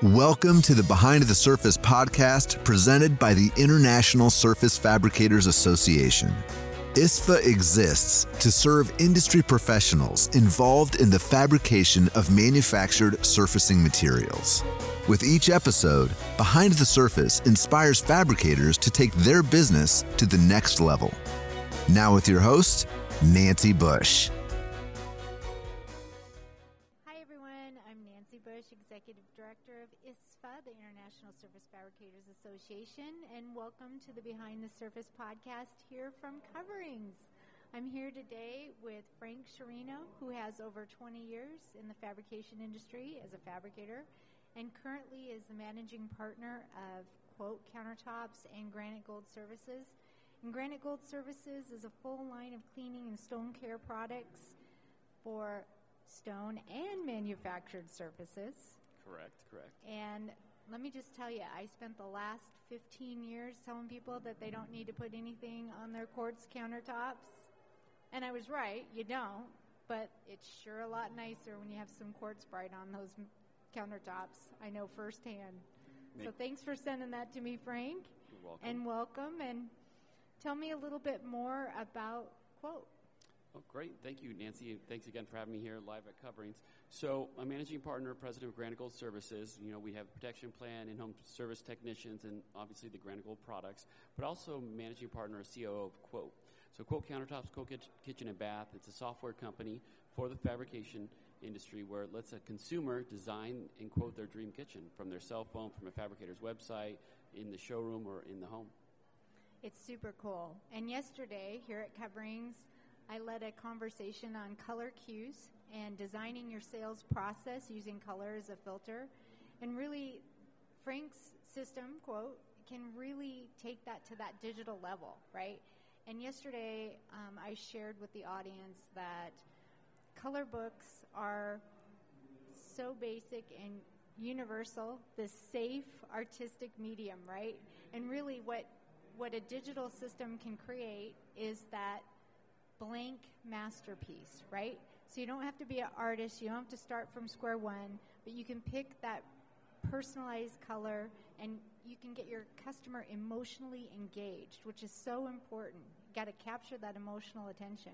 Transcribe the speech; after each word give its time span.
Welcome 0.00 0.62
to 0.62 0.74
the 0.74 0.84
Behind 0.84 1.24
the 1.24 1.34
Surface 1.34 1.76
podcast 1.76 2.62
presented 2.62 3.18
by 3.18 3.34
the 3.34 3.50
International 3.56 4.30
Surface 4.30 4.78
Fabricators 4.78 5.48
Association. 5.48 6.32
ISFA 6.94 7.44
exists 7.44 8.28
to 8.38 8.52
serve 8.52 8.92
industry 9.00 9.42
professionals 9.42 10.28
involved 10.36 11.00
in 11.00 11.10
the 11.10 11.18
fabrication 11.18 12.08
of 12.14 12.30
manufactured 12.30 13.26
surfacing 13.26 13.82
materials. 13.82 14.62
With 15.08 15.24
each 15.24 15.50
episode, 15.50 16.12
Behind 16.36 16.74
the 16.74 16.86
Surface 16.86 17.40
inspires 17.40 17.98
fabricators 17.98 18.78
to 18.78 18.92
take 18.92 19.12
their 19.14 19.42
business 19.42 20.04
to 20.16 20.26
the 20.26 20.38
next 20.38 20.78
level. 20.78 21.12
Now, 21.88 22.14
with 22.14 22.28
your 22.28 22.40
host, 22.40 22.86
Nancy 23.20 23.72
Bush. 23.72 24.30
Association, 31.08 33.24
and 33.34 33.56
welcome 33.56 33.96
to 34.04 34.12
the 34.12 34.20
Behind 34.20 34.62
the 34.62 34.68
Surface 34.68 35.08
podcast 35.18 35.80
here 35.88 36.12
from 36.20 36.42
Coverings. 36.52 37.32
I'm 37.72 37.88
here 37.88 38.10
today 38.10 38.68
with 38.84 39.08
Frank 39.18 39.48
Sciarrino, 39.48 40.04
who 40.20 40.28
has 40.28 40.60
over 40.60 40.84
20 40.84 41.18
years 41.18 41.72
in 41.80 41.88
the 41.88 41.96
fabrication 42.04 42.60
industry 42.62 43.22
as 43.24 43.32
a 43.32 43.40
fabricator, 43.40 44.04
and 44.54 44.68
currently 44.84 45.32
is 45.32 45.48
the 45.48 45.56
managing 45.56 46.10
partner 46.18 46.68
of 46.76 47.06
Quote 47.38 47.64
Countertops 47.72 48.44
and 48.52 48.70
Granite 48.70 49.06
Gold 49.06 49.24
Services. 49.32 49.88
And 50.44 50.52
Granite 50.52 50.84
Gold 50.84 51.00
Services 51.00 51.72
is 51.72 51.88
a 51.88 51.92
full 52.02 52.28
line 52.28 52.52
of 52.52 52.60
cleaning 52.74 53.08
and 53.08 53.18
stone 53.18 53.56
care 53.58 53.78
products 53.78 54.60
for 55.24 55.64
stone 56.06 56.60
and 56.68 57.06
manufactured 57.06 57.88
surfaces. 57.88 58.76
Correct, 59.08 59.32
correct. 59.50 59.72
And 59.88 60.28
let 60.70 60.80
me 60.80 60.90
just 60.90 61.16
tell 61.16 61.30
you, 61.30 61.42
I 61.56 61.66
spent 61.66 61.96
the 61.96 62.06
last 62.06 62.44
15 62.68 63.24
years 63.24 63.56
telling 63.64 63.88
people 63.88 64.20
that 64.24 64.40
they 64.40 64.50
don't 64.50 64.70
need 64.70 64.86
to 64.86 64.92
put 64.92 65.12
anything 65.14 65.70
on 65.82 65.92
their 65.92 66.06
quartz 66.06 66.46
countertops. 66.54 67.48
And 68.12 68.24
I 68.24 68.32
was 68.32 68.48
right, 68.48 68.84
you 68.94 69.04
don't, 69.04 69.46
but 69.88 70.10
it's 70.28 70.48
sure 70.64 70.80
a 70.80 70.88
lot 70.88 71.16
nicer 71.16 71.58
when 71.58 71.70
you 71.70 71.78
have 71.78 71.88
some 71.90 72.12
quartz 72.18 72.44
bright 72.44 72.72
on 72.78 72.92
those 72.92 73.10
countertops. 73.76 74.54
I 74.64 74.70
know 74.70 74.88
firsthand. 74.94 75.56
So 76.22 76.30
thanks 76.36 76.62
for 76.62 76.74
sending 76.74 77.10
that 77.12 77.32
to 77.34 77.40
me, 77.40 77.58
Frank. 77.64 78.04
You're 78.32 78.40
welcome. 78.42 78.68
And 78.68 78.84
welcome. 78.84 79.40
And 79.40 79.58
tell 80.42 80.54
me 80.54 80.72
a 80.72 80.76
little 80.76 80.98
bit 80.98 81.24
more 81.24 81.72
about 81.80 82.32
Quote. 82.60 82.86
Oh, 83.56 83.62
great. 83.68 83.96
Thank 84.04 84.22
you, 84.22 84.34
Nancy. 84.38 84.76
Thanks 84.88 85.06
again 85.06 85.24
for 85.28 85.36
having 85.36 85.54
me 85.54 85.58
here 85.58 85.78
live 85.86 86.02
at 86.06 86.20
Coverings. 86.22 86.60
So, 86.90 87.28
I'm 87.38 87.48
managing 87.48 87.80
partner, 87.80 88.14
president 88.14 88.50
of 88.50 88.56
Granite 88.56 88.78
Gold 88.78 88.94
Services. 88.94 89.58
You 89.60 89.72
know, 89.72 89.78
we 89.78 89.92
have 89.94 90.12
protection 90.12 90.52
plan, 90.56 90.88
in-home 90.88 91.14
service 91.24 91.62
technicians, 91.62 92.24
and 92.24 92.42
obviously 92.54 92.88
the 92.88 92.98
Granite 92.98 93.24
Gold 93.24 93.38
products, 93.44 93.86
but 94.16 94.24
also 94.24 94.62
managing 94.76 95.08
partner, 95.08 95.42
COO 95.54 95.86
of 95.86 96.02
Quote. 96.02 96.32
So, 96.76 96.84
Quote 96.84 97.08
Countertops, 97.08 97.50
Quote 97.50 97.70
Kitchen 98.04 98.28
and 98.28 98.38
Bath. 98.38 98.68
It's 98.74 98.88
a 98.88 98.92
software 98.92 99.32
company 99.32 99.80
for 100.14 100.28
the 100.28 100.36
fabrication 100.36 101.08
industry 101.42 101.84
where 101.84 102.02
it 102.02 102.12
lets 102.12 102.32
a 102.32 102.40
consumer 102.40 103.02
design 103.02 103.62
and 103.80 103.90
quote 103.90 104.14
their 104.16 104.26
dream 104.26 104.52
kitchen 104.52 104.82
from 104.96 105.08
their 105.08 105.20
cell 105.20 105.44
phone, 105.44 105.70
from 105.78 105.88
a 105.88 105.90
fabricator's 105.90 106.38
website, 106.38 106.96
in 107.34 107.50
the 107.50 107.58
showroom, 107.58 108.06
or 108.06 108.24
in 108.30 108.40
the 108.40 108.46
home. 108.46 108.66
It's 109.62 109.80
super 109.84 110.14
cool. 110.20 110.56
And 110.72 110.88
yesterday, 110.88 111.60
here 111.66 111.80
at 111.80 111.96
Coverings, 112.00 112.54
I 113.10 113.18
led 113.18 113.42
a 113.42 113.50
conversation 113.52 114.36
on 114.36 114.56
color 114.66 114.92
cues 115.06 115.48
and 115.74 115.96
designing 115.96 116.50
your 116.50 116.60
sales 116.60 117.04
process 117.12 117.64
using 117.70 118.00
color 118.04 118.34
as 118.38 118.50
a 118.50 118.56
filter. 118.56 119.06
And 119.62 119.76
really, 119.76 120.20
Frank's 120.84 121.32
system, 121.54 122.00
quote, 122.04 122.38
can 122.68 122.80
really 122.96 123.48
take 123.62 123.84
that 123.86 124.04
to 124.06 124.16
that 124.16 124.40
digital 124.42 124.78
level, 124.82 125.16
right? 125.34 125.60
And 126.06 126.22
yesterday, 126.22 126.98
um, 127.12 127.38
I 127.42 127.54
shared 127.54 127.96
with 128.00 128.12
the 128.12 128.24
audience 128.24 128.88
that 128.94 129.32
color 130.20 130.44
books 130.44 131.04
are 131.14 131.60
so 132.76 132.94
basic 133.00 133.44
and 133.62 133.72
universal, 134.18 134.98
this 135.16 135.32
safe 135.52 135.84
artistic 136.14 136.70
medium, 136.78 137.18
right? 137.28 137.56
And 137.94 138.10
really, 138.10 138.40
what 138.44 138.66
what 139.16 139.34
a 139.34 139.40
digital 139.40 139.90
system 139.90 140.38
can 140.38 140.56
create 140.64 141.14
is 141.36 141.64
that 141.72 142.00
blank 142.78 143.18
masterpiece, 143.48 144.42
right? 144.50 144.78
So 145.08 145.20
you 145.20 145.26
don't 145.26 145.42
have 145.42 145.56
to 145.58 145.64
be 145.64 145.80
an 145.80 145.88
artist, 145.96 146.42
you 146.42 146.48
don't 146.48 146.58
have 146.58 146.68
to 146.68 146.76
start 146.76 147.08
from 147.12 147.28
square 147.28 147.58
one, 147.58 147.98
but 148.24 148.34
you 148.34 148.44
can 148.44 148.60
pick 148.60 149.00
that 149.02 149.22
personalized 149.90 150.60
color 150.66 151.08
and 151.40 151.58
you 151.86 151.96
can 152.00 152.12
get 152.12 152.28
your 152.28 152.42
customer 152.64 153.06
emotionally 153.10 153.88
engaged, 153.96 154.58
which 154.64 154.82
is 154.82 154.90
so 154.90 155.28
important. 155.28 155.82
You 156.08 156.14
got 156.14 156.26
to 156.26 156.44
capture 156.44 156.76
that 156.78 156.96
emotional 156.96 157.48
attention. 157.48 157.92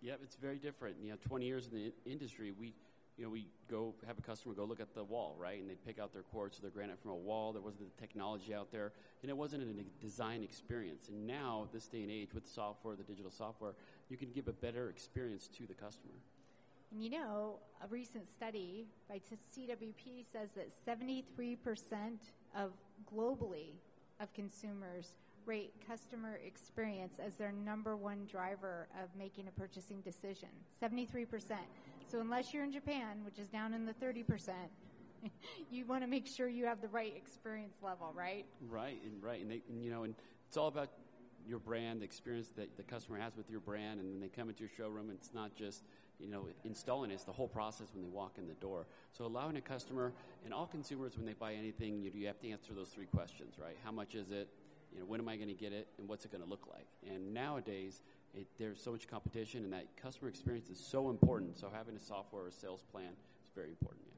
Yep, 0.00 0.20
it's 0.22 0.36
very 0.36 0.58
different. 0.58 0.96
You 1.02 1.10
know, 1.10 1.18
20 1.26 1.44
years 1.44 1.68
in 1.70 1.74
the 1.74 2.10
industry, 2.10 2.52
we 2.58 2.72
you 3.18 3.24
know, 3.24 3.30
we 3.30 3.48
go 3.68 3.94
have 4.06 4.16
a 4.16 4.22
customer 4.22 4.54
go 4.54 4.64
look 4.64 4.80
at 4.80 4.94
the 4.94 5.02
wall, 5.02 5.34
right? 5.38 5.60
And 5.60 5.68
they 5.68 5.74
pick 5.74 5.98
out 5.98 6.12
their 6.12 6.22
quartz 6.22 6.58
or 6.58 6.62
their 6.62 6.70
granite 6.70 7.00
from 7.02 7.10
a 7.10 7.16
wall. 7.16 7.52
There 7.52 7.60
wasn't 7.60 7.94
the 7.94 8.00
technology 8.00 8.54
out 8.54 8.70
there, 8.70 8.92
and 9.22 9.30
it 9.30 9.36
wasn't 9.36 9.64
a 9.64 9.82
design 10.00 10.44
experience. 10.44 11.08
And 11.08 11.26
now, 11.26 11.68
this 11.72 11.88
day 11.88 12.02
and 12.02 12.12
age, 12.12 12.28
with 12.32 12.44
the 12.44 12.50
software, 12.50 12.94
the 12.94 13.02
digital 13.02 13.32
software, 13.32 13.72
you 14.08 14.16
can 14.16 14.30
give 14.30 14.46
a 14.46 14.52
better 14.52 14.88
experience 14.88 15.48
to 15.58 15.66
the 15.66 15.74
customer. 15.74 16.14
And 16.92 17.02
you 17.02 17.10
know, 17.10 17.56
a 17.82 17.88
recent 17.88 18.28
study 18.32 18.86
by 19.08 19.16
CWP 19.18 20.24
says 20.32 20.50
that 20.54 20.70
73% 20.86 21.24
of 22.56 22.70
globally 23.12 23.72
of 24.20 24.32
consumers 24.32 25.14
rate 25.44 25.72
customer 25.88 26.38
experience 26.46 27.14
as 27.24 27.34
their 27.34 27.52
number 27.52 27.96
one 27.96 28.26
driver 28.30 28.86
of 29.02 29.08
making 29.18 29.48
a 29.48 29.50
purchasing 29.50 30.00
decision. 30.02 30.48
73%. 30.80 31.26
So 32.10 32.20
unless 32.20 32.54
you're 32.54 32.64
in 32.64 32.72
Japan, 32.72 33.18
which 33.22 33.38
is 33.38 33.48
down 33.48 33.74
in 33.74 33.84
the 33.84 33.92
30%, 33.92 34.52
you 35.70 35.84
want 35.84 36.02
to 36.02 36.06
make 36.06 36.26
sure 36.26 36.48
you 36.48 36.64
have 36.64 36.80
the 36.80 36.88
right 36.88 37.14
experience 37.14 37.76
level, 37.82 38.12
right? 38.16 38.46
Right, 38.70 38.98
and 39.04 39.22
right, 39.22 39.42
and, 39.42 39.50
they, 39.50 39.60
and 39.68 39.84
you 39.84 39.90
know, 39.90 40.04
and 40.04 40.14
it's 40.46 40.56
all 40.56 40.68
about 40.68 40.88
your 41.46 41.58
brand, 41.58 42.00
the 42.00 42.04
experience 42.04 42.48
that 42.56 42.76
the 42.78 42.82
customer 42.82 43.18
has 43.18 43.36
with 43.36 43.50
your 43.50 43.60
brand, 43.60 44.00
and 44.00 44.10
when 44.10 44.20
they 44.20 44.28
come 44.28 44.48
into 44.48 44.60
your 44.60 44.70
showroom, 44.74 45.10
it's 45.12 45.34
not 45.34 45.54
just 45.54 45.82
you 46.18 46.28
know 46.28 46.46
installing; 46.64 47.10
it, 47.10 47.14
it's 47.14 47.24
the 47.24 47.32
whole 47.32 47.48
process 47.48 47.88
when 47.92 48.02
they 48.02 48.08
walk 48.08 48.32
in 48.38 48.48
the 48.48 48.54
door. 48.54 48.86
So 49.12 49.26
allowing 49.26 49.56
a 49.56 49.60
customer 49.60 50.12
and 50.44 50.54
all 50.54 50.66
consumers 50.66 51.16
when 51.16 51.26
they 51.26 51.34
buy 51.34 51.54
anything, 51.54 52.00
you, 52.00 52.10
you 52.14 52.26
have 52.26 52.40
to 52.40 52.50
answer 52.50 52.72
those 52.74 52.88
three 52.88 53.06
questions, 53.06 53.56
right? 53.58 53.76
How 53.84 53.92
much 53.92 54.14
is 54.14 54.30
it? 54.30 54.48
You 54.92 55.00
know, 55.00 55.06
when 55.06 55.20
am 55.20 55.28
I 55.28 55.36
going 55.36 55.48
to 55.48 55.54
get 55.54 55.72
it, 55.72 55.88
and 55.98 56.08
what's 56.08 56.24
it 56.24 56.32
going 56.32 56.42
to 56.42 56.48
look 56.48 56.66
like? 56.72 56.86
And 57.06 57.34
nowadays, 57.34 58.00
it, 58.38 58.46
there's 58.58 58.80
so 58.80 58.92
much 58.92 59.08
competition, 59.08 59.64
and 59.64 59.72
that 59.72 59.86
customer 60.00 60.28
experience 60.28 60.70
is 60.70 60.78
so 60.78 61.10
important. 61.10 61.58
So 61.58 61.70
having 61.72 61.96
a 61.96 62.00
software 62.00 62.44
or 62.44 62.48
a 62.48 62.52
sales 62.52 62.84
plan 62.92 63.10
is 63.44 63.50
very 63.54 63.70
important. 63.70 64.04
Yeah. 64.06 64.14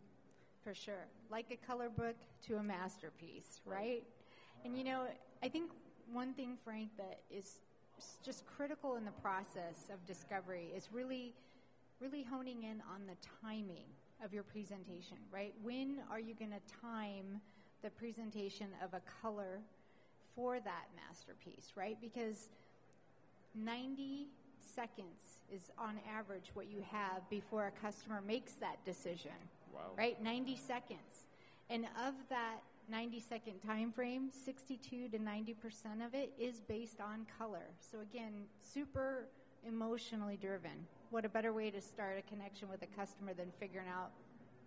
For 0.63 0.75
sure, 0.75 1.07
like 1.31 1.47
a 1.51 1.67
color 1.67 1.89
book 1.89 2.17
to 2.47 2.57
a 2.57 2.63
masterpiece, 2.63 3.61
right? 3.65 4.03
And 4.65 4.77
you 4.77 4.85
know, 4.85 5.07
I 5.43 5.49
think 5.49 5.71
one 6.13 6.35
thing, 6.35 6.59
Frank, 6.63 6.91
that 6.99 7.21
is 7.31 7.61
just 8.23 8.45
critical 8.47 8.97
in 8.97 9.05
the 9.05 9.11
process 9.23 9.89
of 9.93 10.05
discovery 10.07 10.69
is 10.77 10.89
really, 10.93 11.33
really 11.99 12.23
honing 12.23 12.65
in 12.65 12.83
on 12.93 13.07
the 13.07 13.17
timing 13.43 13.87
of 14.23 14.35
your 14.35 14.43
presentation, 14.43 15.17
right? 15.33 15.55
When 15.63 15.99
are 16.11 16.21
you 16.21 16.35
going 16.35 16.51
to 16.51 16.81
time 16.81 17.41
the 17.83 17.91
presentation 17.91 18.67
of 18.85 18.93
a 18.93 19.01
color 19.23 19.61
for 20.35 20.61
that 20.61 20.87
masterpiece, 21.09 21.73
right? 21.75 21.97
Because 22.01 22.51
90 23.55 24.29
seconds 24.61 25.41
is 25.53 25.71
on 25.79 25.99
average 26.17 26.51
what 26.55 26.71
you 26.71 26.83
have 26.91 27.29
before 27.29 27.67
a 27.67 27.71
customer 27.85 28.23
makes 28.27 28.53
that 28.55 28.85
decision. 28.85 29.33
Wow. 29.75 29.81
Right? 29.97 30.23
90 30.23 30.57
seconds. 30.57 31.27
And 31.69 31.85
of 32.07 32.15
that 32.29 32.61
90 32.89 33.21
second 33.21 33.61
time 33.65 33.93
frame, 33.93 34.31
62 34.45 35.09
to 35.09 35.19
90% 35.19 36.05
of 36.05 36.15
it 36.15 36.33
is 36.39 36.61
based 36.61 37.01
on 37.01 37.27
color. 37.39 37.67
So 37.79 38.01
again, 38.01 38.33
super 38.61 39.27
emotionally 39.67 40.39
driven. 40.41 40.87
What 41.11 41.25
a 41.25 41.29
better 41.29 41.53
way 41.53 41.71
to 41.71 41.81
start 41.81 42.19
a 42.19 42.23
connection 42.29 42.69
with 42.69 42.83
a 42.83 42.87
customer 42.99 43.35
than 43.35 43.51
figuring 43.59 43.89
out 43.89 44.11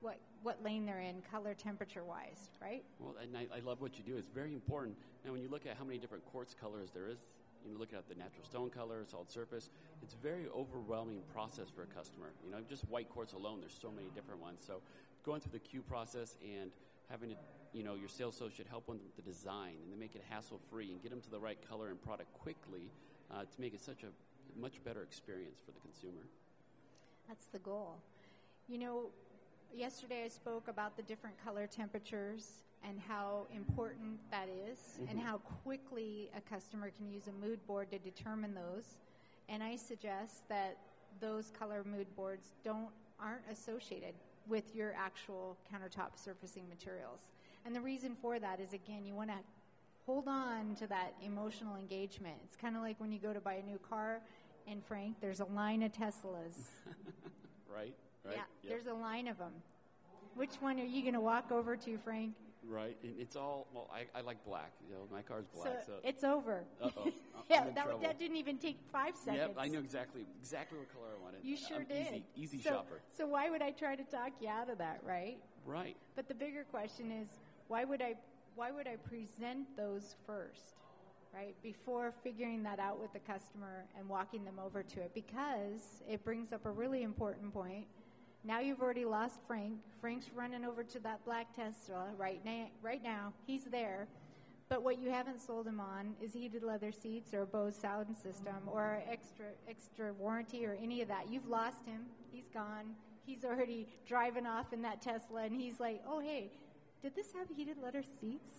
what, 0.02 0.18
what 0.44 0.62
lane 0.64 0.86
they're 0.86 1.00
in, 1.00 1.22
color, 1.32 1.54
temperature 1.54 2.04
wise, 2.04 2.50
right? 2.62 2.84
Well, 3.00 3.16
and 3.22 3.36
I, 3.38 3.48
I 3.56 3.60
love 3.62 3.82
what 3.82 3.98
you 3.98 4.04
do. 4.04 4.18
It's 4.18 4.30
very 4.30 4.54
important. 4.54 4.96
Now, 5.26 5.32
when 5.32 5.42
you 5.42 5.50
look 5.50 5.66
at 5.66 5.78
how 5.78 5.86
many 5.86 5.98
different 5.98 6.26
quartz 6.32 6.54
colors 6.60 6.90
there 6.94 7.08
is, 7.10 7.18
you 7.72 7.78
look 7.78 7.94
at 7.94 8.08
the 8.10 8.16
natural 8.16 8.44
stone 8.44 8.70
color, 8.70 9.04
solid 9.10 9.32
surface. 9.32 9.70
It's 10.02 10.14
a 10.14 10.18
very 10.18 10.48
overwhelming 10.56 11.22
process 11.34 11.70
for 11.70 11.84
a 11.84 11.88
customer. 11.88 12.32
You 12.46 12.52
know, 12.52 12.58
just 12.68 12.88
white 12.90 13.10
quartz 13.10 13.34
alone, 13.34 13.60
there's 13.60 13.78
so 13.80 13.92
many 13.92 14.08
different 14.16 14.42
ones. 14.42 14.64
So 14.66 14.82
going 15.26 15.42
through 15.42 15.54
the 15.54 15.60
queue 15.60 15.82
process 15.82 16.38
and 16.44 16.72
having 17.10 17.30
to, 17.30 17.36
you 17.74 17.84
know, 17.84 17.96
your 17.96 18.10
sales 18.10 18.36
associate 18.36 18.68
help 18.70 18.86
them 18.86 19.00
with 19.04 19.16
the 19.16 19.30
design 19.30 19.76
and 19.82 19.92
to 19.92 19.98
make 19.98 20.16
it 20.16 20.24
hassle 20.30 20.60
free 20.70 20.92
and 20.92 21.02
get 21.02 21.12
them 21.12 21.22
to 21.22 21.32
the 21.32 21.40
right 21.40 21.58
color 21.70 21.90
and 21.90 22.02
product 22.02 22.32
quickly 22.34 22.92
uh, 23.32 23.42
to 23.42 23.62
make 23.62 23.74
it 23.74 23.82
such 23.82 24.04
a 24.04 24.60
much 24.60 24.84
better 24.84 25.02
experience 25.02 25.60
for 25.66 25.72
the 25.72 25.80
consumer. 25.80 26.22
That's 27.28 27.46
the 27.48 27.60
goal. 27.60 27.96
You 28.68 28.78
know, 28.78 29.06
yesterday 29.76 30.24
I 30.26 30.28
spoke 30.28 30.68
about 30.68 30.96
the 30.96 31.04
different 31.04 31.36
color 31.44 31.68
temperatures 31.68 32.64
and 32.88 33.00
how 33.00 33.48
important 33.56 34.20
that 34.32 34.48
is 34.70 35.00
and 35.10 35.18
mm-hmm. 35.18 35.20
how 35.20 35.38
quickly 35.64 36.30
a 36.36 36.42
customer 36.42 36.92
can 36.96 37.10
use 37.10 37.24
a 37.28 37.46
mood 37.46 37.66
board 37.66 37.90
to 37.92 38.00
determine 38.00 38.54
those. 38.54 38.98
And 39.50 39.64
I 39.64 39.76
suggest 39.76 40.48
that 40.50 40.78
those 41.20 41.52
color 41.58 41.84
mood 41.86 42.08
boards 42.16 42.54
don't 42.64 42.90
aren't 43.20 43.44
associated 43.52 44.14
with 44.48 44.76
your 44.76 44.94
actual 44.98 45.58
countertop 45.72 46.10
surfacing 46.16 46.68
materials. 46.68 47.22
And 47.66 47.76
the 47.76 47.82
reason 47.82 48.18
for 48.22 48.40
that 48.40 48.60
is 48.60 48.74
again, 48.74 49.06
you 49.06 49.16
want 49.16 49.30
to 49.30 49.38
hold 50.06 50.28
on 50.28 50.76
to 50.76 50.88
that 50.88 51.14
emotional 51.24 51.78
engagement. 51.78 52.36
It's 52.44 52.58
kind 52.58 52.76
of 52.76 52.82
like 52.82 53.00
when 53.00 53.12
you 53.12 53.20
go 53.20 53.32
to 53.34 53.40
buy 53.40 53.54
a 53.54 53.64
new 53.64 53.80
car 53.90 54.20
and 54.68 54.84
Frank, 54.84 55.16
there's 55.22 55.40
a 55.40 55.46
line 55.46 55.84
of 55.84 55.92
Teslas. 55.92 56.72
right? 57.74 57.94
Right. 58.24 58.36
Yeah, 58.36 58.44
Yep. 58.64 58.70
there's 58.70 58.88
a 58.88 58.94
line 58.94 59.28
of 59.28 59.38
them. 59.38 59.54
Which 60.36 60.56
one 60.56 60.80
are 60.80 60.86
you 60.86 61.02
going 61.02 61.14
to 61.14 61.22
walk 61.22 61.52
over 61.52 61.76
to, 61.78 61.98
Frank? 62.00 62.34
Right, 62.70 62.98
and 63.04 63.14
it's 63.20 63.36
all 63.36 63.68
well. 63.74 63.90
I, 63.94 64.18
I 64.18 64.22
like 64.22 64.44
black. 64.46 64.72
You 64.88 64.96
know, 64.96 65.02
my 65.12 65.22
car's 65.22 65.46
black, 65.54 65.84
so, 65.86 65.94
it's 66.04 66.24
over. 66.24 66.64
Uh-oh. 66.82 67.12
Yeah, 67.50 67.66
that, 67.66 67.84
trouble. 67.84 68.00
that 68.00 68.18
didn't 68.20 68.38
even 68.38 68.58
take 68.58 68.80
five 68.90 69.18
seconds. 69.18 69.50
Yep, 69.50 69.56
I 69.60 69.68
knew 69.68 69.80
exactly 69.80 70.26
exactly 70.42 70.80
what 70.80 70.94
color 70.94 71.08
I 71.20 71.22
wanted. 71.22 71.40
You 71.44 71.58
sure 71.58 71.80
I'm 71.82 71.86
did. 71.86 72.08
Easy, 72.08 72.24
easy 72.38 72.62
so, 72.62 72.70
shopper. 72.70 73.02
So 73.18 73.28
why 73.28 73.50
would 73.50 73.62
I 73.62 73.72
try 73.72 73.98
to 73.98 74.04
talk 74.04 74.32
you 74.40 74.48
out 74.48 74.70
of 74.70 74.78
that, 74.78 75.02
right? 75.06 75.38
Right. 75.66 75.98
But 76.16 76.30
the 76.30 76.34
bigger 76.34 76.64
question 76.72 77.12
is, 77.12 77.28
why 77.68 77.84
would 77.84 78.02
I 78.02 78.16
why 78.56 78.72
would 78.72 78.88
I 78.88 78.96
present 78.96 79.68
those 79.76 80.16
first, 80.26 80.76
right? 81.34 81.56
Before 81.64 82.14
figuring 82.24 82.64
that 82.64 82.80
out 82.80 83.00
with 83.00 83.12
the 83.14 83.20
customer 83.20 83.86
and 83.98 84.08
walking 84.08 84.46
them 84.46 84.60
over 84.64 84.84
to 84.84 85.02
it 85.02 85.12
because 85.14 86.04
it 86.08 86.24
brings 86.24 86.54
up 86.54 86.66
a 86.66 86.72
really 86.72 87.04
important 87.04 87.54
point. 87.54 87.88
Now 88.46 88.60
you've 88.60 88.82
already 88.82 89.06
lost 89.06 89.40
Frank. 89.48 89.76
Frank's 90.02 90.30
running 90.36 90.66
over 90.66 90.84
to 90.84 91.00
that 91.00 91.24
black 91.24 91.56
Tesla 91.56 92.08
right 92.18 92.44
now. 92.44 92.68
Right 92.82 93.02
now, 93.02 93.32
he's 93.48 93.64
there. 93.64 94.08
But 94.68 94.84
what 94.84 95.00
you 95.00 95.10
haven't 95.10 95.42
sold 95.42 95.66
him 95.66 95.80
on 95.80 96.16
is 96.22 96.34
heated 96.34 96.64
leather 96.64 96.92
seats 96.92 97.34
or 97.34 97.44
a 97.44 97.46
Bose 97.46 97.76
sound 97.76 98.16
system 98.18 98.56
or 98.68 99.02
extra 99.10 99.46
extra 99.70 100.14
warranty 100.14 100.66
or 100.66 100.78
any 100.82 101.02
of 101.02 101.08
that. 101.08 101.32
You've 101.32 101.48
lost 101.48 101.86
him. 101.86 102.02
He's 102.32 102.50
gone. 102.54 102.96
He's 103.26 103.46
already 103.46 103.88
driving 104.06 104.46
off 104.46 104.74
in 104.74 104.82
that 104.82 105.02
Tesla, 105.02 105.44
and 105.44 105.56
he's 105.56 105.80
like, 105.80 106.02
"Oh 106.08 106.20
hey, 106.20 106.52
did 107.02 107.16
this 107.16 107.32
have 107.34 107.48
heated 107.56 107.78
leather 107.82 108.04
seats?" 108.20 108.50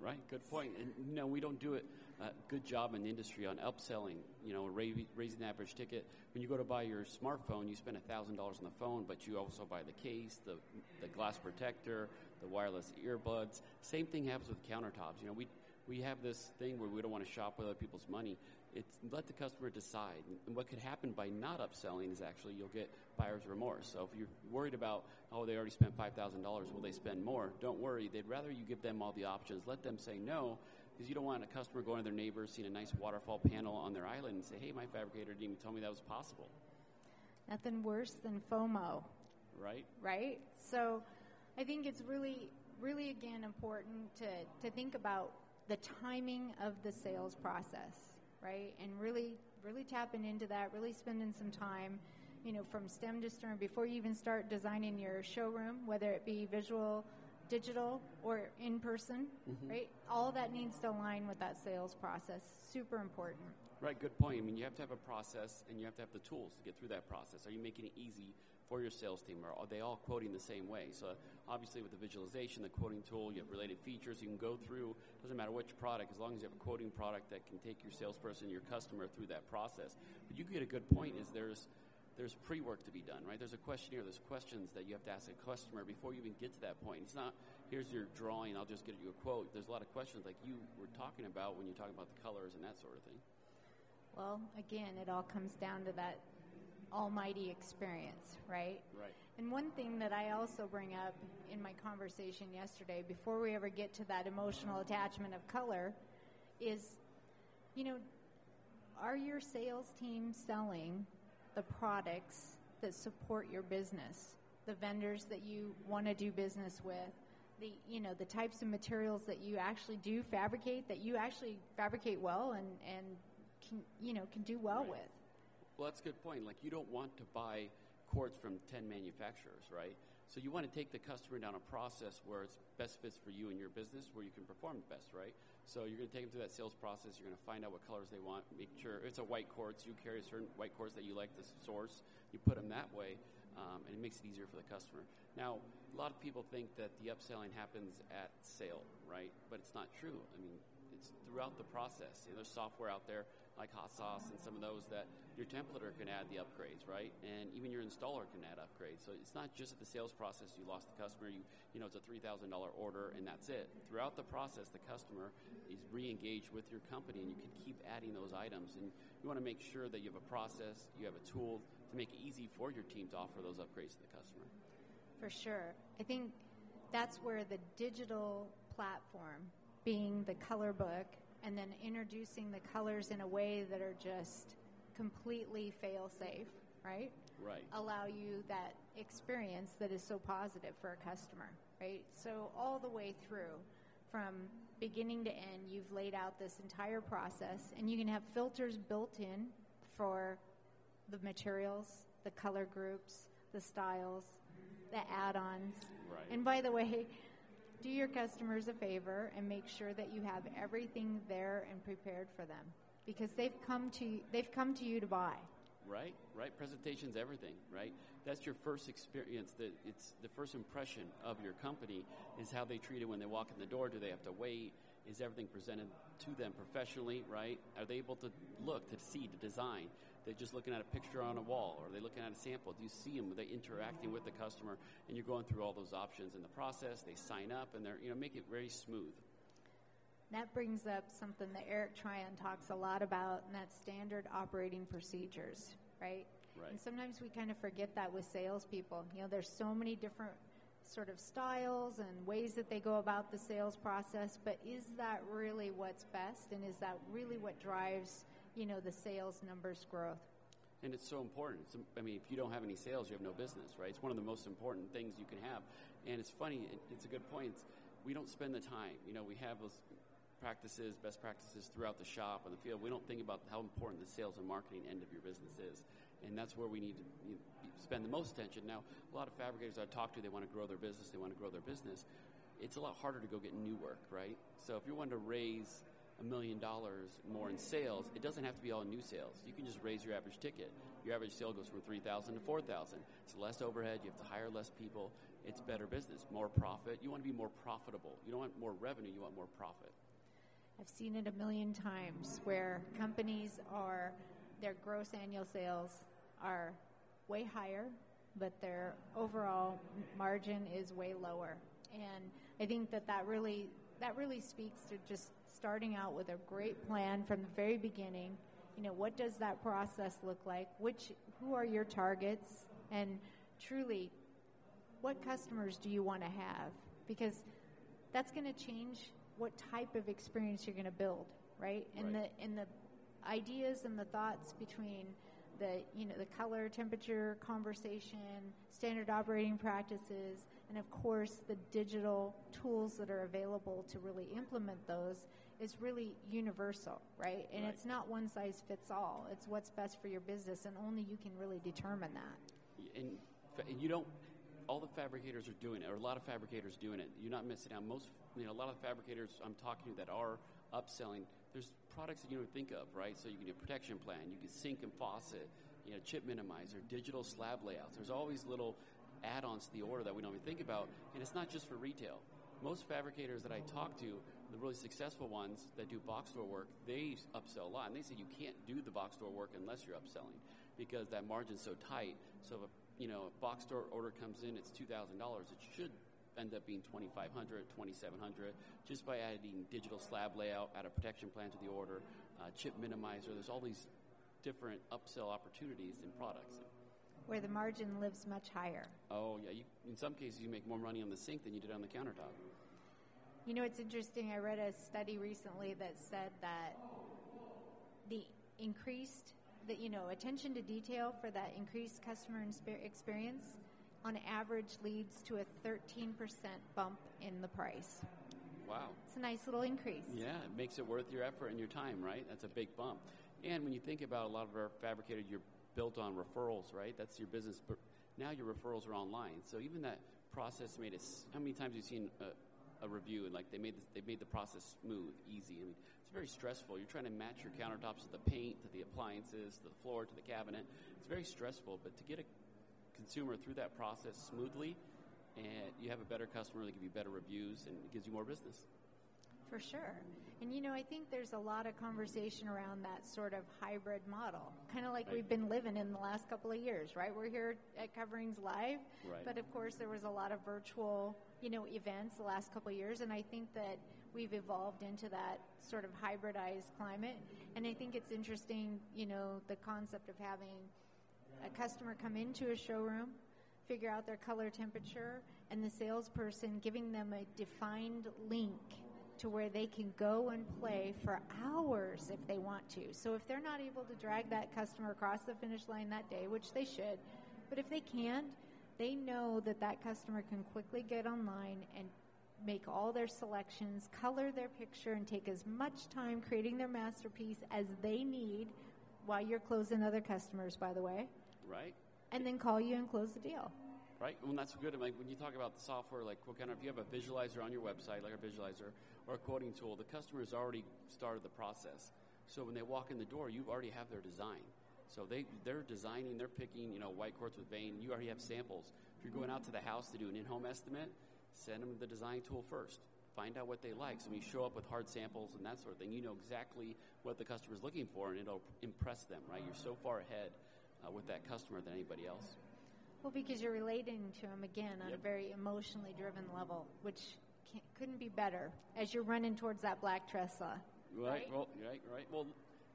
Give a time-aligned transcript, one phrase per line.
[0.00, 0.72] Right, good point.
[0.78, 1.84] And know, we don't do it
[2.22, 4.16] a good job in the industry on upselling.
[4.44, 6.06] You know, raising the average ticket.
[6.34, 9.26] When you go to buy your smartphone, you spend thousand dollars on the phone, but
[9.26, 10.54] you also buy the case, the
[11.00, 12.08] the glass protector,
[12.40, 13.60] the wireless earbuds.
[13.80, 15.20] Same thing happens with countertops.
[15.20, 15.48] You know, we
[15.88, 18.38] we have this thing where we don't want to shop with other people's money.
[18.74, 20.24] It's let the customer decide.
[20.46, 23.90] And what could happen by not upselling is actually you'll get buyer's remorse.
[23.92, 27.22] So if you're worried about, oh, they already spent five thousand dollars, will they spend
[27.24, 27.52] more?
[27.60, 28.08] Don't worry.
[28.10, 29.62] They'd rather you give them all the options.
[29.66, 30.58] Let them say no,
[30.92, 33.74] because you don't want a customer going to their neighbor, seeing a nice waterfall panel
[33.74, 36.48] on their island, and say, hey, my fabricator didn't even tell me that was possible.
[37.48, 39.02] Nothing worse than FOMO.
[39.60, 39.84] Right?
[40.00, 40.38] right?
[40.70, 41.02] So
[41.58, 42.50] I think it's really,
[42.80, 44.26] really again important to,
[44.64, 45.32] to think about
[45.68, 47.94] the timing of the sales process,
[48.42, 48.74] right?
[48.82, 49.32] And really,
[49.64, 51.98] really tapping into that, really spending some time,
[52.44, 56.24] you know, from stem to stern before you even start designing your showroom, whether it
[56.24, 57.04] be visual,
[57.52, 59.68] digital, or in person, mm-hmm.
[59.68, 59.88] right?
[60.10, 62.40] All that needs to align with that sales process.
[62.72, 63.44] Super important.
[63.82, 64.38] Right, good point.
[64.38, 66.52] I mean, you have to have a process and you have to have the tools
[66.56, 67.46] to get through that process.
[67.46, 68.32] Are you making it easy
[68.70, 69.44] for your sales team?
[69.44, 70.86] Or are they all quoting the same way?
[70.92, 71.08] So,
[71.46, 74.96] obviously, with the visualization, the quoting tool, you have related features you can go through.
[75.20, 77.84] Doesn't matter which product, as long as you have a quoting product that can take
[77.84, 79.98] your salesperson, your customer through that process.
[80.28, 81.16] But you get a good point.
[81.20, 81.66] Is there's
[82.16, 83.38] there's pre-work to be done, right?
[83.38, 86.34] There's a questionnaire, there's questions that you have to ask a customer before you even
[86.40, 87.00] get to that point.
[87.02, 87.34] It's not
[87.70, 89.52] here's your drawing, I'll just get you a quote.
[89.54, 92.20] There's a lot of questions like you were talking about when you talk about the
[92.22, 93.16] colors and that sort of thing.
[94.14, 96.18] Well, again, it all comes down to that
[96.92, 98.78] almighty experience, right?
[98.92, 99.14] Right.
[99.38, 101.14] And one thing that I also bring up
[101.50, 105.94] in my conversation yesterday, before we ever get to that emotional attachment of color,
[106.60, 106.96] is
[107.74, 107.96] you know,
[109.00, 111.06] are your sales team selling
[111.54, 114.34] the products that support your business?
[114.66, 116.94] The vendors that you want to do business with?
[117.60, 121.56] The, you know, the types of materials that you actually do fabricate, that you actually
[121.76, 123.04] fabricate well and, and
[123.68, 124.90] can, you know, can do well Right.
[124.90, 124.98] with.
[125.76, 126.44] Well, that's a good point.
[126.46, 127.66] Like, you don't want to buy
[128.12, 129.96] quartz from 10 manufacturers, right?
[130.28, 133.28] So you want to take the customer down a process where it's best fits for
[133.28, 135.36] you and your business, where you can perform best, right?
[135.68, 137.20] So you're going to take them through that sales process.
[137.20, 138.44] You're going to find out what colors they want.
[138.56, 141.32] Make sure it's a white quartz, you carry a certain white quartz that you like
[141.36, 142.00] to source.
[142.32, 143.20] You put them that way,
[143.60, 145.04] um, and it makes it easier for the customer.
[145.36, 149.28] Now, a lot of people think that the upselling happens at sale, right?
[149.52, 150.16] But it's not true.
[150.32, 150.56] I mean,
[150.96, 152.24] it's throughout the process.
[152.24, 153.28] You know, there's software out there
[153.60, 155.04] like Hot Sauce and some of those that
[155.42, 157.10] your templater can add the upgrades, right?
[157.26, 159.02] And even your installer can add upgrades.
[159.02, 161.34] So it's not just at the sales process you lost the customer.
[161.34, 161.42] You
[161.74, 163.66] you know it's a three thousand dollar order and that's it.
[163.90, 165.34] Throughout the process, the customer
[165.66, 168.78] is re-engaged with your company, and you can keep adding those items.
[168.78, 171.58] And you want to make sure that you have a process, you have a tool
[171.90, 174.46] to make it easy for your team to offer those upgrades to the customer.
[175.18, 175.74] For sure.
[175.98, 176.30] I think
[176.92, 178.46] that's where the digital
[178.76, 179.42] platform,
[179.84, 181.06] being the color book,
[181.42, 184.54] and then introducing the colors in a way that are just
[185.02, 186.46] completely fail safe,
[186.84, 187.10] right?
[187.44, 187.64] Right.
[187.74, 192.02] Allow you that experience that is so positive for a customer, right?
[192.22, 193.58] So, all the way through
[194.12, 194.34] from
[194.78, 199.16] beginning to end, you've laid out this entire process, and you can have filters built
[199.18, 199.46] in
[199.96, 200.38] for
[201.10, 201.88] the materials,
[202.22, 204.24] the color groups, the styles,
[204.92, 205.74] the add ons.
[206.08, 206.26] Right.
[206.30, 207.06] And by the way,
[207.82, 212.28] do your customers a favor and make sure that you have everything there and prepared
[212.36, 212.66] for them
[213.06, 215.34] because they've come to they've come to you to buy.
[215.88, 216.14] right?
[216.34, 216.56] Right?
[216.56, 217.92] Presentation's everything, right?
[218.24, 219.52] That's your first experience.
[219.58, 222.04] That it's the first impression of your company
[222.40, 223.88] is how they treat it when they walk in the door.
[223.88, 224.72] Do they have to wait?
[225.10, 225.86] Is everything presented
[226.20, 227.58] to them professionally, right?
[227.78, 228.30] Are they able to
[228.64, 229.86] look, to see, to design?
[230.24, 232.36] They're just looking at a picture on a wall, or are they looking at a
[232.36, 232.72] sample?
[232.72, 233.32] Do you see them?
[233.32, 234.76] Are they interacting with the customer?
[235.08, 237.02] And you're going through all those options in the process.
[237.02, 239.12] They sign up, and they're you know make it very smooth.
[240.32, 244.86] That brings up something that Eric Tryon talks a lot about, and that's standard operating
[244.86, 246.24] procedures, right?
[246.56, 246.70] Right.
[246.70, 249.04] And sometimes we kind of forget that with salespeople.
[249.14, 250.32] You know, there's so many different
[250.86, 255.22] sort of styles and ways that they go about the sales process, but is that
[255.30, 256.52] really what's best?
[256.52, 258.24] And is that really what drives,
[258.56, 260.18] you know, the sales numbers growth?
[260.82, 261.60] And it's so important.
[261.66, 263.90] It's, I mean, if you don't have any sales, you have no business, right?
[263.90, 265.62] It's one of the most important things you can have.
[266.06, 267.48] And it's funny, it, it's a good point.
[267.50, 267.62] It's,
[268.04, 268.98] we don't spend the time.
[269.06, 269.76] You know, we have those
[270.42, 272.82] practices, best practices throughout the shop and the field.
[272.82, 275.84] We don't think about how important the sales and marketing end of your business is.
[276.26, 277.40] And that's where we need to you know,
[277.78, 278.62] spend the most attention.
[278.66, 281.18] Now, a lot of fabricators I talk to, they want to grow their business, they
[281.18, 282.04] want to grow their business.
[282.60, 284.36] It's a lot harder to go get new work, right?
[284.58, 285.82] So if you want to raise
[286.20, 289.42] a million dollars more in sales, it doesn't have to be all new sales.
[289.46, 290.70] You can just raise your average ticket.
[291.04, 294.48] Your average sale goes from 3000 to 4000 It's less overhead, you have to hire
[294.52, 295.10] less people.
[295.44, 297.00] It's better business, more profit.
[297.02, 298.18] You want to be more profitable.
[298.24, 299.92] You don't want more revenue, you want more profit.
[300.82, 304.10] I've seen it a million times where companies are,
[304.60, 305.92] their gross annual sales
[306.42, 306.72] are
[307.28, 307.84] way higher,
[308.36, 309.78] but their overall
[310.18, 311.54] margin is way lower.
[311.94, 312.24] And
[312.60, 313.66] I think that that really,
[314.00, 318.36] that really speaks to just starting out with a great plan from the very beginning.
[318.76, 320.66] You know, what does that process look like?
[320.80, 322.64] Which, who are your targets?
[322.90, 323.20] And
[323.64, 324.10] truly,
[325.00, 326.72] what customers do you want to have?
[327.06, 327.44] Because
[328.12, 331.26] that's going to change what type of experience you're going to build,
[331.58, 331.86] right?
[331.96, 332.30] And right.
[332.38, 332.66] the and the
[333.28, 335.06] ideas and the thoughts between
[335.58, 342.34] the you know the color, temperature, conversation, standard operating practices, and of course the digital
[342.52, 345.22] tools that are available to really implement those
[345.60, 347.46] is really universal, right?
[347.54, 347.72] And right.
[347.72, 349.28] it's not one size fits all.
[349.30, 353.00] It's what's best for your business, and only you can really determine that.
[353.00, 353.12] And,
[353.68, 354.06] and you don't.
[354.68, 357.08] All the fabricators are doing it, or a lot of fabricators doing it.
[357.20, 357.84] You're not missing out.
[357.86, 360.38] Most, you know, a lot of fabricators I'm talking to that are
[360.72, 361.24] upselling.
[361.52, 363.16] There's products that you don't think of, right?
[363.18, 365.48] So you can do protection plan, you can sink and faucet,
[365.84, 367.96] you know, chip minimizer, digital slab layouts.
[367.96, 368.76] There's always little
[369.24, 371.76] add-ons to the order that we don't even think about, and it's not just for
[371.76, 372.18] retail.
[372.62, 374.06] Most fabricators that I talk to,
[374.52, 378.02] the really successful ones that do box store work, they upsell a lot, and they
[378.02, 380.38] say you can't do the box store work unless you're upselling
[380.78, 382.14] because that margin's so tight.
[382.48, 385.46] So if a you know a box store order comes in, it's two thousand dollars.
[385.50, 385.90] It should
[386.38, 388.54] end up being 2500 2700
[388.86, 392.00] just by adding digital slab layout, add a protection plan to the order,
[392.40, 393.32] uh, chip minimizer.
[393.34, 393.86] There's all these
[394.42, 396.58] different upsell opportunities in products.
[397.26, 398.84] Where the margin lives much higher.
[399.10, 399.52] Oh, yeah.
[399.52, 401.80] You, in some cases, you make more money on the sink than you did on
[401.80, 402.34] the countertop.
[403.46, 404.32] You know, it's interesting.
[404.32, 406.76] I read a study recently that said that
[408.10, 408.24] the
[408.58, 409.34] increased,
[409.68, 412.44] that you know, attention to detail for that increased customer
[412.84, 413.44] experience
[414.04, 416.14] on average leads to a 13%
[416.74, 418.00] bump in the price.
[418.68, 418.88] Wow.
[419.06, 420.02] It's a nice little increase.
[420.14, 422.24] Yeah, it makes it worth your effort and your time, right?
[422.28, 422.98] That's a big bump.
[423.44, 425.42] And when you think about a lot of our fabricated, you're
[425.74, 426.94] built on referrals, right?
[426.96, 427.60] That's your business.
[427.66, 427.76] But
[428.18, 429.42] now your referrals are online.
[429.50, 429.98] So even that
[430.32, 431.02] process made it.
[431.32, 434.06] How many times have you seen a, a review and like they made the, they
[434.06, 435.54] made the process smooth, easy?
[435.60, 436.78] I mean, it's very stressful.
[436.78, 440.04] You're trying to match your countertops to the paint, to the appliances, to the floor,
[440.04, 440.64] to the cabinet.
[440.96, 441.80] It's very stressful.
[441.82, 442.24] But to get a
[442.96, 444.76] consumer through that process smoothly,
[445.36, 448.12] and you have a better customer, they give you better reviews, and it gives you
[448.12, 448.62] more business.
[449.50, 449.94] For sure.
[450.40, 454.00] And you know, I think there's a lot of conversation around that sort of hybrid
[454.10, 455.16] model, kind of like right.
[455.16, 457.14] we've been living in the last couple of years, right?
[457.14, 459.24] We're here at Coverings Live, right.
[459.24, 462.72] but of course there was a lot of virtual, you know, events the last couple
[462.72, 463.76] of years, and I think that
[464.14, 467.16] we've evolved into that sort of hybridized climate.
[467.54, 470.56] And I think it's interesting, you know, the concept of having
[471.44, 473.08] a customer come into a showroom,
[473.68, 475.20] figure out their color temperature,
[475.50, 478.52] and the salesperson giving them a defined link
[479.18, 482.80] to where they can go and play for hours if they want to.
[482.92, 486.26] So if they're not able to drag that customer across the finish line that day,
[486.28, 486.98] which they should,
[487.48, 488.26] but if they can't,
[488.78, 491.86] they know that that customer can quickly get online and
[492.44, 497.44] make all their selections, color their picture, and take as much time creating their masterpiece
[497.52, 498.48] as they need
[499.06, 501.06] while you're closing other customers, by the way
[501.52, 501.74] right?
[502.12, 503.52] And then call you and close the deal.
[504.00, 504.16] Right.
[504.24, 504.78] Well, that's good.
[504.80, 506.88] Like when you talk about the software, like what kind of, if you have a
[506.90, 508.74] visualizer on your website, like a visualizer
[509.06, 511.92] or a quoting tool, the customer has already started the process.
[512.26, 514.42] So when they walk in the door, you already have their design.
[514.88, 517.76] So they they're designing, they're picking, you know, white quartz with vein.
[517.80, 518.72] You already have samples.
[518.98, 520.90] If you're going out to the house to do an in-home estimate,
[521.34, 522.80] send them the design tool first.
[523.14, 524.00] Find out what they like.
[524.00, 526.16] So when you show up with hard samples and that sort of thing, you know
[526.24, 529.20] exactly what the customer's looking for, and it'll impress them.
[529.30, 529.42] Right?
[529.44, 530.30] You're so far ahead
[530.86, 532.36] uh, with that customer than anybody else.
[533.02, 534.98] Well, because you're relating to them again on Yep.
[534.98, 537.00] a very emotionally driven level, which
[537.50, 540.60] can't, couldn't be better as you're running towards that black Tesla.
[540.94, 541.10] Right.
[541.10, 541.32] Right?
[541.32, 541.80] Well, right.
[541.92, 542.06] Right.
[542.12, 542.26] Well,